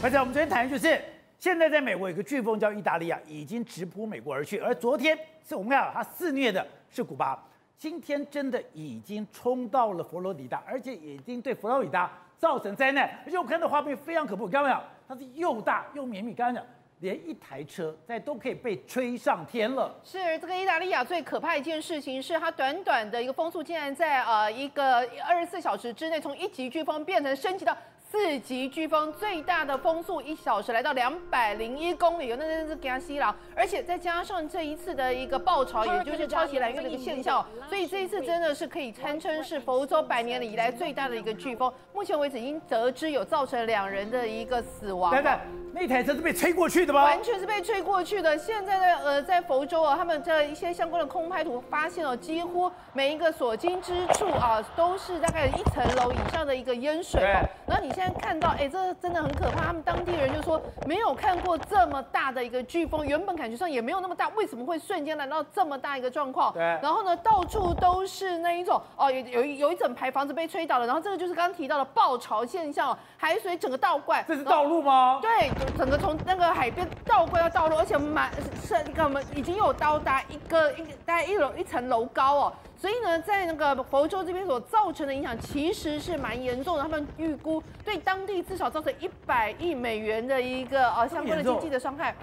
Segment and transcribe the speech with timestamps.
[0.00, 0.96] 而且我们昨天谈的就是，
[1.40, 4.56] 现在在美国有个飓风叫意大利亚，已经直扑美国而去。
[4.58, 7.36] 而昨天是我们看到它肆虐的是古巴，
[7.76, 13.10] 今天真的已经冲到了佛罗里达，而且已经对佛罗里达造成灾难。
[13.26, 14.80] 而且我看到画面非常可怖，看到没有？
[15.08, 16.64] 它是又大又绵密，刚刚讲
[17.00, 19.92] 连一台车在都可以被吹上天了。
[20.04, 27.76] 是这个意大利亚，最可怕一件事情是它短短的一个风速，竟然在呃一个二十四小时之内，从一级飓风变成升级到。
[28.10, 33.34] 四级飓风最大的风速一小时来到两百零一公里，那真是惊死人！
[33.54, 41.70] 而且再加上这一次的一个爆潮，也就是超级蓝月的一个现象，所以这一次真的是可以堪称是佛州百年以来最大的一个飓风。
[41.92, 45.12] 目前为止已经得知有造成两人的一个死亡。
[45.12, 45.38] 等等，
[45.74, 47.04] 那台车是被吹过去的吗？
[47.04, 48.38] 完全是被吹过去的。
[48.38, 57.20] 现在的呃，在佛州啊，他们这一些相关的空拍图发现了，几乎每一个所经之处啊，都是大概一层楼以上的一个淹水。
[57.66, 57.92] 然后你。
[57.98, 59.64] 现在看到，哎，这真的很可怕。
[59.64, 66.52] 他们当地人就说，没有看过这么大的一个飓风，原本感觉上也没有那么大，为什么会瞬间来到这么大一个状况？
[66.52, 66.62] 对。
[66.80, 70.86] 然后呢，到处都是那一种，哦，有有一有一整排房子被吹倒了。
[70.86, 74.24] 然后这个就是刚刚提到的爆潮现象，海水整个倒灌。
[74.28, 75.18] 这是道路吗？
[75.20, 78.30] 对，整个从那个海边倒灌到道路，而且满
[78.62, 82.52] 是一个我们已经有到达一个一个大概一楼一层楼高哦。
[82.80, 92.14] 所以呢，在那个佛州这边所造成的影响其实是蛮严重的，他们预估对当地至少造成一百亿美元的一个呃相关的经济的伤害。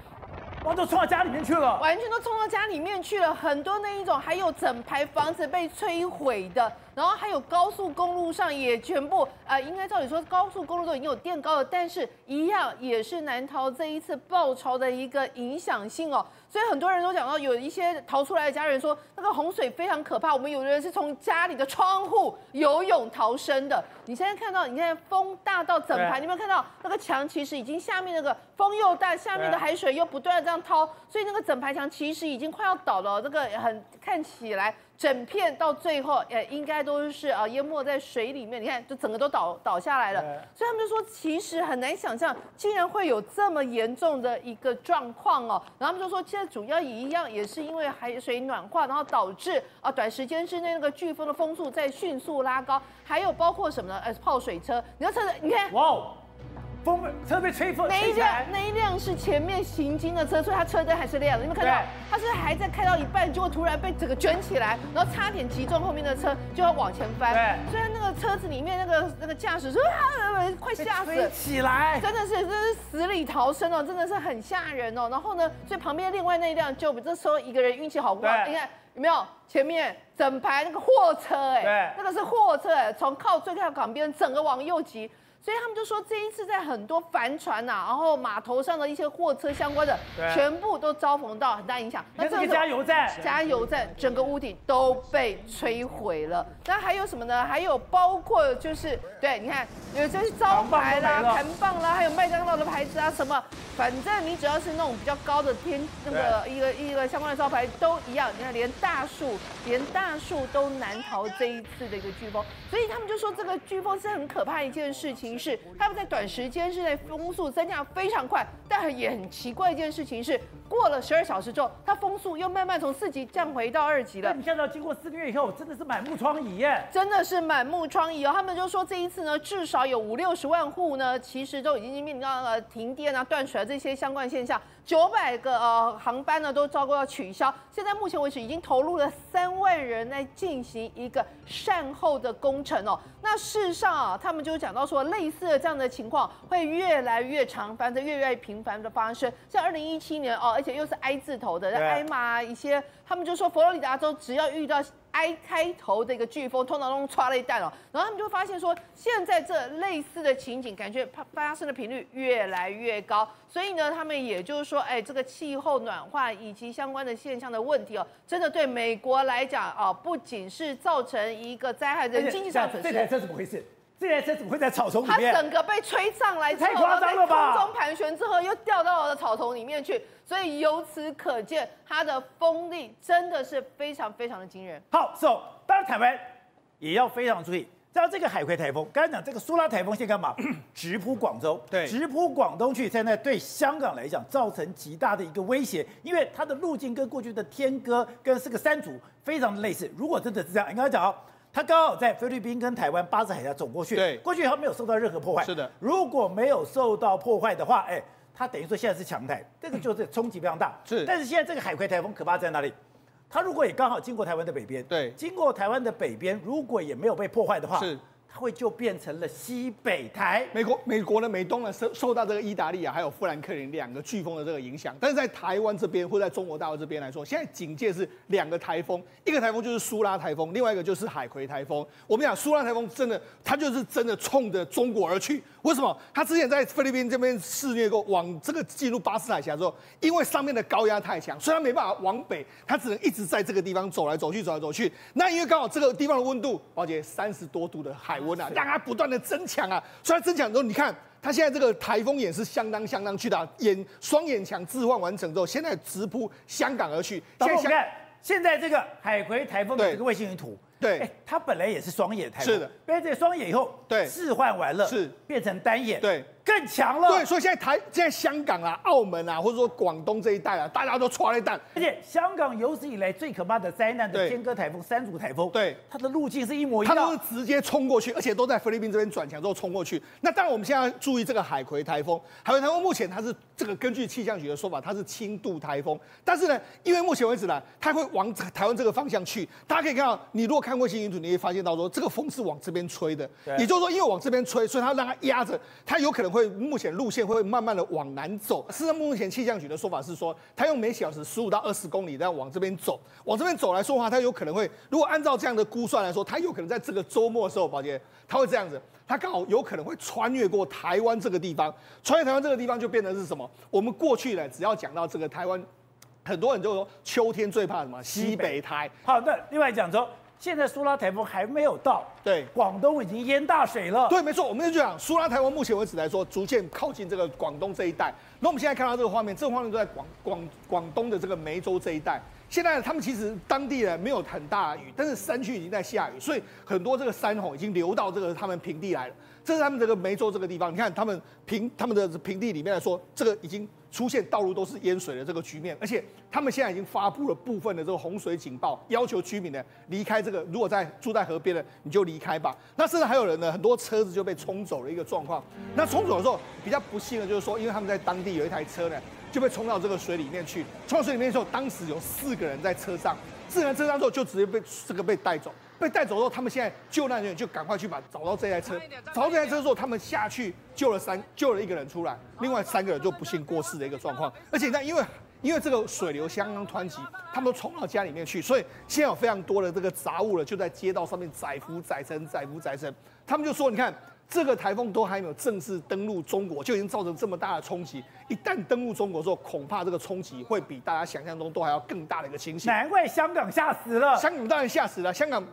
[0.64, 6.72] 哇，都冲到家里面去了，完全都冲到家里面去了，很多那一种，还有整排房子被摧毁的。
[6.96, 16.26] 然后还有高速公路上也全部，呃，应该照理说高速公路都已经有垫高了，但是一样也是难逃这一次暴潮的一个影响性哦。
[16.50, 20.34] 所以很多人都讲到，有一些逃出来的家人说，那个洪水非常可怕。
[20.34, 23.84] 我们有的人是从家里的窗户游泳逃生的。
[24.06, 33.22] 你现在看到，你现在风大到整排，你有没有看到那个墙其实已经下面那个风又大，下面的海水又不断的这样掏，所以那个整排墙其实已经快要倒了。
[33.22, 34.74] 这个很看起来。
[34.98, 38.62] 整片到最后，呃，应该都是啊淹没在水里面。
[38.62, 40.22] 你看，就整个都倒倒下来了。
[40.54, 45.62] 所以他们就说，其实很难想象，竟然会有这么严重的一个状况哦。
[45.78, 52.82] 然后他们就说，现在主要也一样，也是因为海水暖化，然后导致啊短时间之内那个飓风的风速在迅速拉高。
[53.04, 54.02] 还有包括什么呢？
[54.06, 54.84] 呃，泡水车。
[54.98, 56.14] 你要车子，你看，哇。
[56.86, 61.44] 风车被吹风，那一辆那一辆是前面行经的车，所以它车灯还是亮的。
[61.44, 61.84] 你有没有看到？
[62.12, 67.34] 它是还在开到一半，结果突然被整个卷起来，然后差点击中后面的车，就要往前翻。
[67.34, 75.10] 对，虽然那个车子里面那个那个驾驶说啊，快吓死了，起来，真的是真是死里逃生哦，真的是很吓人哦。
[75.10, 78.46] 然后呢，所以旁边另外那一辆就这时候一个人运气好不好？
[78.46, 79.26] 你看有没有？
[79.48, 85.10] 前面整排那个货车哎，对，那个是货车哎，从靠最靠港边整个往右挤。
[85.46, 89.96] 所以他们就说，这一次在很多帆船呐、啊，然后码头上的一些货车相关的，
[90.34, 92.04] 全部都遭逢到很大影响。
[92.16, 96.44] 那这个加油站，加油站整个屋顶都被摧毁了。
[96.66, 97.46] 那还有什么呢？
[97.46, 103.44] 还有包括就是，对，你看有这些招牌啦、扛棒啦，还有麦当劳的牌子啊，什么，
[103.78, 108.32] 反正你只要是那种比较高的天，那个一个一个相关的招牌都一样。
[108.36, 112.44] 你看，连大树，连大树都难逃这一次的一个飓风。
[112.72, 115.35] 所以他们就说，这个飓风是很可怕一件事情。
[115.38, 124.34] 是，他们在短时间之内风速增加非常快，但也很奇怪一件事情是，过了十二小时之后，它风速又慢慢从四级降回到二级了。
[124.34, 126.84] 你看到经过四个月以后，真的是满目疮痍耶！
[126.92, 128.32] 真的是满目疮痍哦。
[128.34, 134.62] 他们就说这一次呢，至少有五六十万户呢，其实都已经面临到了停电啊、断水啊这些相关现象。
[134.86, 137.54] 九百个呃航班呢都遭过要取消。
[137.72, 143.00] 现在目前为止已经投入了三万人来进行一个善后的工程哦。
[143.22, 149.32] 那事实上啊，他们就讲到说，类似的这样的情况会越来越常发生，越来越频繁的发生。
[149.50, 154.84] 像二零一七年哦，而且又是 I 字头的，挨骂一些，他们就说佛罗里达州只要遇到。
[155.16, 172.92] I 开头的一个飓风，通常都刷了一弹哦，然后他们就发现说，现在这类似的情景，感觉发发生的频率越来越高，所以呢，他们也就是说，哎，这个气候暖化以及相关的现象的问题哦，真的对美国来讲啊，不仅是造成一个灾害，的经济上损失。
[172.92, 173.66] 这台车怎么回事？
[173.98, 175.34] 这台车怎么会在草丛里面？
[175.34, 177.54] 它整个被吹上来，太夸张了吧？
[177.54, 184.82] 空中盘旋之后又掉到了草丛里面去，所以由此可见，它的风力真的是非常非常的惊人。
[184.92, 186.20] 好，so 当然台湾
[186.80, 190.36] 也要非常注意，像这个海葵台风，刚才讲这个苏拉台风现在干嘛？
[190.76, 199.90] 直扑广州，对，直扑广东去，现在对香港来讲造成极大的一个威胁，因为它的路径跟过去的天鸽跟这个山竹非常的类似。
[199.96, 201.16] 如果真的是这样，你刚才讲
[201.56, 205.42] 它刚好在菲律宾跟台湾巴士海峡走过去，对，过去以后没有受到任何破坏。
[205.46, 208.04] 是的，如果没有受到破坏的话，哎，
[208.34, 210.78] 它等于说现在是强台，这个就是冲击非常大。
[210.84, 212.74] 是，但是现在这个海葵台风可怕在哪里？
[213.30, 217.98] 它如果也刚好经过台湾的北边，对，经过台湾的北边，如果也没有被破坏的话，是。
[218.36, 220.46] 会就变成了西北台。
[220.54, 231.86] 美国美国的美东呢受受到这个意大利啊还有富兰克林两个飓风的这个影响，但是在台湾这边或在中国大陆这边来说，现在警戒是两个台风，一个台风就是苏拉台风，另外一个就是海葵台风。
[232.08, 235.42] 我们讲苏拉台风真的，它就是真的冲着中国而去。
[235.62, 235.98] 为什么？
[236.14, 244.92] 它之前在菲律宾这边肆虐过，往这个进入巴士海峡之后，因为上面的高压太强，所以它没办法往北，它只能一直在这个地方走来走去，走来走去。
[245.14, 257.22] 那因为刚好这个地方的温度，宝姐三十多度的海温啊，让它不断的增强啊，所以它增强之后，你看它现在这个台风眼是相当相当巨大，眼双眼墙置换完成之后，现在直扑香港而去。
[257.40, 257.88] 现在看
[258.22, 260.58] 现在这个海葵台风的这个卫星云图。
[260.78, 266.24] 对，哎，它本来也是双眼台风，是的，变成双眼以后，对，置换完了，是变成单眼，对。
[266.46, 271.60] 更强了，对，所以现在台现在香港啊、澳门啊，或者说广东这一带啊，大家都抓了一弹。
[271.74, 280.02] 而且香港有史以来最可怕的灾难的天鸽台风、三组台风，对，它的路径是一模一样，它都是直接冲过去，而且都在菲律宾这边转强之后冲过去。
[280.22, 289.50] 那当然我们现在注意这个海葵台风，海葵台风目前它是这个根据气象局的说法，它是轻度台风，但是呢，因为目前为止呢，它会往台湾这个方向去。
[289.66, 297.26] 大家可以看到，你如果看过星云图，你会发现到说这个风是往这边吹的，也就是说，因为往这边吹，所以它让它压着，它有可能会目前路线。
[297.26, 298.64] 会慢慢的往南走。
[298.70, 311.74] 事实上，目前气象局的说法是说，它用每小时十五到二十公里在往这边走，往这边走来说话，它有可能会，如果按照这样的估算来说，它有可能在这个周末的时候，宝杰，它会这样子，它刚好有可能会穿越过台湾这个地方，
[312.04, 313.50] 穿越台湾这个地方就变成是什么？
[313.72, 315.60] 我们过去呢，只要讲到这个台湾，
[316.24, 318.04] 很多人就说秋天最怕什么？
[318.04, 318.88] 西北台。
[319.04, 320.08] 好的，另外讲说。
[320.40, 324.08] 现在苏拉台风还没有到，对，广东已经淹大水了。
[324.10, 328.14] 对，没错，我们就讲苏拉台风，目前为止来说，逐渐靠近这个广东这一带。
[328.40, 332.22] 那我们现在看到这个画面，这个画面都在广广广东的这个梅州这一带。
[332.50, 339.14] 现在他们其实当地人没有很大的雨，但是山区已经在下雨，所以很多这个山吼已经流到这个他们平地来了。
[339.44, 343.68] 这是他们这个梅州这个地方，你看他们平他们的平地里面来说，这个已经。
[343.96, 350.44] 出现道路都是淹水的这个局面，而且他们现在已经发布了部分的这个洪水警报，要求居民呢离开这个。
[350.52, 352.54] 如果在住在河边的，你就离开吧。
[352.76, 355.42] 那甚至还有人呢，很多车子就被冲走了一个状况。
[355.78, 360.66] 那冲走的时候比较不幸的就是说，因为他们在当地有一台车呢，就被冲到这个水里面去。
[360.90, 363.16] 冲到水里面的时候，当时有四个人在车上，
[363.48, 365.54] 四个人车上之后就直接被这个被带走。
[365.80, 368.80] 被带走之后，他们现在救难人员就赶快去把找到这台车，
[369.14, 374.32] 找到这台车之后，他们下去救了三救了一个人出来，另外三个人就不幸过世的一个状况。
[374.52, 375.04] 而且那因为
[375.42, 376.98] 因为这个水流相当湍急，
[377.34, 382.94] 他们都冲到家里面去，所以现在有非常多的这个杂物了，就在街道上面载浮载沉载浮载沉。
[383.28, 383.94] 他们就说，你看
[384.28, 388.04] 这个台风都还没有正式登陆中国，就已经造成这么大的冲击。
[388.28, 392.72] 一旦登陆中国之后，恐怕这个冲击会比大家想象中都还要更大的一个情形。
[392.72, 395.46] 难怪香港吓死了，香港当然吓死了，香港。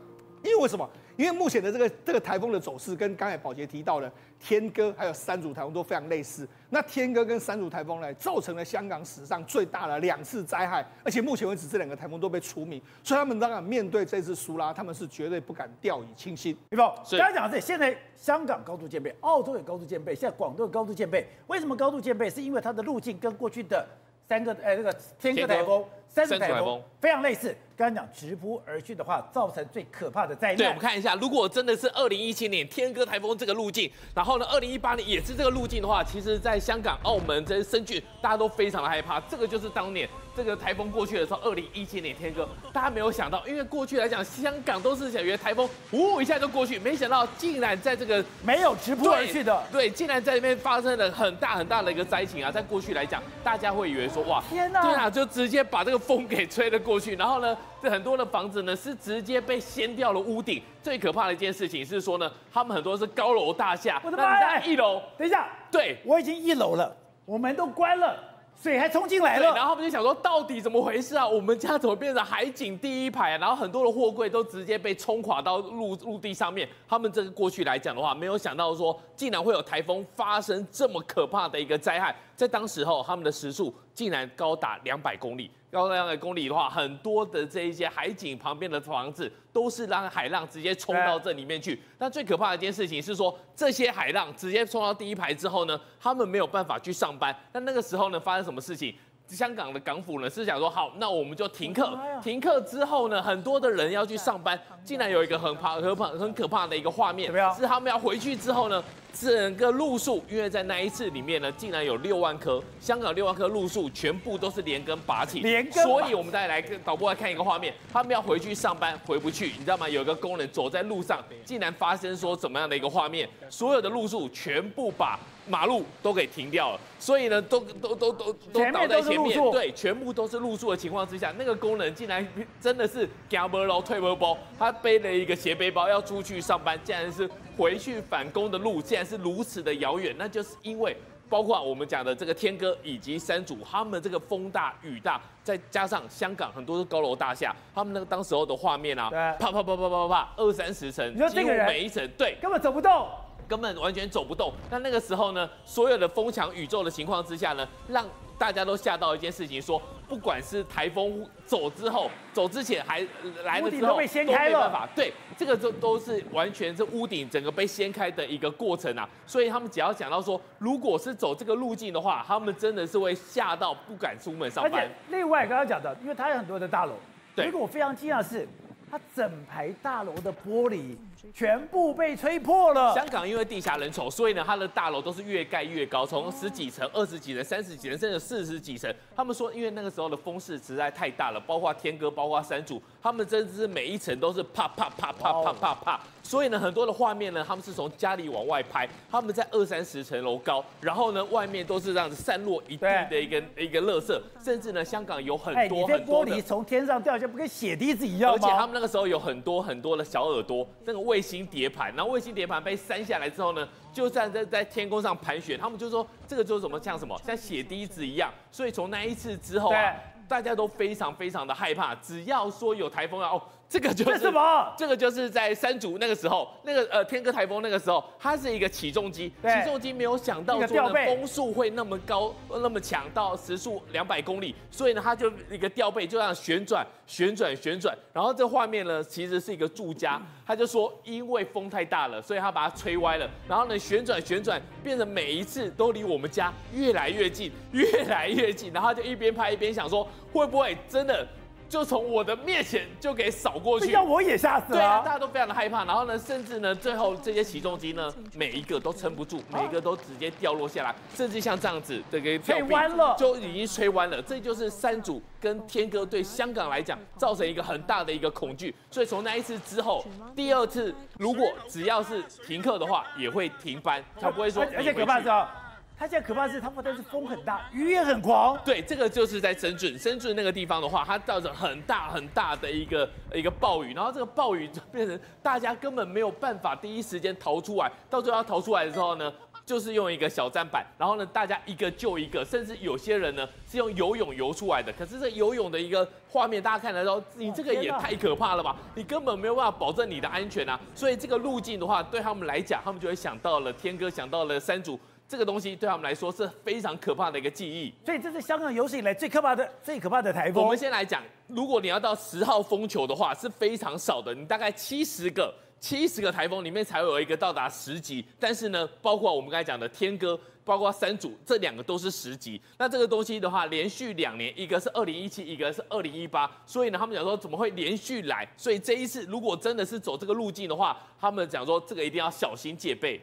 [0.43, 0.89] 因为为什么？
[1.17, 4.11] 因为目前的这个这个台风的走势跟刚才宝杰提到的
[4.41, 6.49] 天哥还有山竹台风都非常类似。
[6.71, 16.57] 那天哥跟山竹台风呢，造成了香港史上最大的两次灾害，而且目前为止这两个台风都被除名，所以他们当然面对这次苏拉，他们是绝对不敢掉以轻心。
[16.71, 21.27] 李宝，刚才讲的是现在香港高度戒备，澳洲也高度戒备，现在广东也高度戒备。
[21.47, 22.29] 为什么高度戒备？
[22.31, 23.87] 是因为它的路径跟过去的。
[24.29, 27.57] 三个哎，那个天哥台风、山竹台风非常类似。
[27.75, 30.57] 刚刚讲直扑而去的话，造成最可怕的灾难。
[30.57, 39.19] 对，我们看一下，如果真的是二零一七年天鸽台风这个路径，然后呢，二零一八年也是这个路径的话，其实，在香港、澳门这些深圳，大家都非常的害怕。
[39.23, 52.53] 这个就是当年这个台风过去的时候，二零一七年天鸽，大家没有想到，因为过去来讲，香港都是想以为台风呜一下就过去，没想到竟然在这个没有直扑而去的，对，竟然在这边发生了很大很大的一个灾情啊！
[52.53, 60.63] 在过去来讲，大家会以为说，哇，天哪，对啊，就直接把这个风给吹了过去，然后呢，这很多的房子呢是直接被掀掉了屋顶。
[60.83, 66.95] 最可怕的一件事情是说呢，他们很多是高楼大厦，我的妈呀，一楼，等一下，对，我已经一楼了，
[67.25, 68.17] 我门都关了。
[68.63, 71.27] 水还冲进来了，然后他们就想说，到底怎么回事啊？
[71.27, 73.39] 我们家怎么变成海景第一排啊？
[73.39, 76.69] 然后很多的货柜都直接被冲垮到陆陆地上面。
[76.87, 82.15] 他们这个过去来讲的话，没有想到说，竟然会有台风发生这么可怕的一个灾害。
[82.35, 85.51] 在当时候，他们的时速竟然高达两百公里。
[85.71, 91.81] 高达两百公里的话，很多的这一些海景旁边的房子都是让海浪直接冲到这里面去。
[91.99, 97.35] 但最可怕的一件事情是说，这些海浪直接冲到第一排之后呢，他们没有办法去上班。
[97.53, 98.95] 那那个时候呢，发生什么事情？
[99.33, 101.99] 香港的港府呢是想说，好，那我们就停课。
[102.23, 119.89] 停课之后呢，很多的人要去上班，竟然有一个很怕、很怕、很可怕的一个画面是他们要回去之后呢，整个路树，因为在那一次里面呢，竟然有六万棵香港六万棵路树全部都是连根拔起，连根所以我们再来跟导播来看一个画面，他们要回去上班回不去，你知道吗？
[119.89, 132.27] 有一个工人走在路上，竟然发生说怎么样的一个画面，所有的路树全部把马路都给停掉了，所以呢，都都都都都倒在前面，对，全部都是露宿的情况之下，那个工人竟然
[132.61, 140.97] 真的是夹不喽退不包，他背了一个斜背包要出去上班，竟然是回去返工的路，竟然是如此的遥远，那就是因为
[141.29, 152.37] 包括我们讲的这个天哥以及山竹，他们这个风大雨大，再加上香港很多是高楼大厦，他们那个当时候的画面啊，对啪啪啪啪啪啪，二三十层，你说几乎这个人每一层对。
[152.41, 153.09] 根本走不动。
[153.49, 154.53] 根本完全走不动。
[154.71, 158.07] 那那个时候呢，所有的风强宇宙的情况之下呢，让
[158.39, 162.99] 大家都吓到一件事情，说不管是台风走之后，走之前还
[163.45, 164.89] 来了之后屋顶都被掀开了没办法。
[164.97, 169.09] 对，这个都都是完全是屋顶整个被掀开的一个过程啊。
[169.27, 174.91] 所以他们只要讲到说，如果是走这个路径的话，他们真的是会吓到不敢出门上而且班。
[175.11, 176.95] 另外刚刚讲的，因为它有很多的大楼，
[177.37, 178.49] 对结果我非常惊讶的是，
[178.91, 180.97] 它整排大楼的玻璃
[181.33, 182.95] 全部被吹破了。
[182.95, 188.93] 香港因为地下人稠，所以呢，它的大楼都是越盖越高，从十几层、二十几层、三十几层，甚至四十几层。
[189.15, 196.01] 他们说，因为那个时候的风势实在太大了，包括天哥，包括山竹，他们真的是每一层都是啪啪啪啪啪啪啪。
[196.25, 208.39] 所以呢，很多的画面呢，他们是从家里往外拍，他们在二三十层楼高，然后呢，外面都是这样子散落一地的一个一个垃圾，甚至呢，香港有很多很多的玻璃从天上掉下，不跟血滴子一样吗？
[208.41, 219.95] 而且他们那个时候有很多很多的小耳朵，那个卫星碟盘，然后卫星碟盘被删下来之后呢，就站在在天空上盘旋，他们就说这个就是什么像什么像血滴子一样，所以从那一次之后啊，
[220.27, 223.43] 大家都非常非常的害怕，只要说有台风啊，哦，
[223.73, 224.75] 这个就是这什么？
[224.77, 251.27] 这个就是在山竹那个时候，那个呃天鸽台风那个时候，它是一个起重机，起重机没有想到说呢风速会那么高，那么强，到时速两百公里，所以呢，它就一个吊背就这样旋转、旋转、旋转，然后这画面呢，其实是一个住家，他就说因为风太大了，所以他把它吹歪了，然后呢旋转旋转，变成每一次都离我们家越来越近，越来越近，然后就一边拍一边想说，会不会真的
[251.73, 253.87] 就从我的面前就给扫过去？
[253.87, 264.21] 这要我也吓死了对啊，大家都非常的害怕，然后呢，甚至呢，最后这些起重机呢，每一个都撑不住，每一个都直接掉落下来，甚至像这样子这个吊吹弯了就已经吹弯了。
[264.21, 270.05] 这就是山竹跟天哥对香港来讲造成一个很大的一个恐惧，所以从那一次之后，
[270.37, 275.62] 第二次如果只要是停课的话，也会停班，他不会说而而且你回去可怕的是啊，
[276.03, 278.59] 它现在可怕的是，它不但是风很大，雨也很狂。
[278.65, 289.33] 对，这个就是在深圳，深圳那个地方的话，它造成很大很大的一个一个暴雨，然后这个暴雨就变成大家根本没有办法第一时间逃出来，到最后要逃出来的时候呢，
[289.65, 294.93] 就是用一个小栈板，然后呢，大家一个救一个，甚至有些人呢是用游泳游出来的。
[294.95, 298.75] 可是这游泳的一个画面，大家看得到，你这个也太可怕了吧？
[298.97, 300.81] 你根本没有办法保证你的安全啊！
[300.97, 304.99] 所以这个路径的话，对他们来讲，他们就会想到了天哥，想到了山竹。
[305.33, 307.91] 这个东西对他们来说是非常可怕的一个记忆。
[308.05, 310.63] 所以这是香港有史以来最可怕的、最可怕的台风。
[310.63, 318.23] 我们先来讲，如果你要到十号风球的话，是非常少的，你大概七十个、七十个台风里面才会有一个到达十级。
[318.39, 322.61] 但是呢，包括我们刚才讲的天哥，包括三组，这两个都是十级。
[322.77, 328.47] 那这个东西的话，连续两年，一个是二零一七，一个是二零一八，所以呢，他们讲说怎么会连续来？
[328.55, 333.19] 所以这一次如果真的是走这个路径的话，他们讲说这个一定要小心戒备。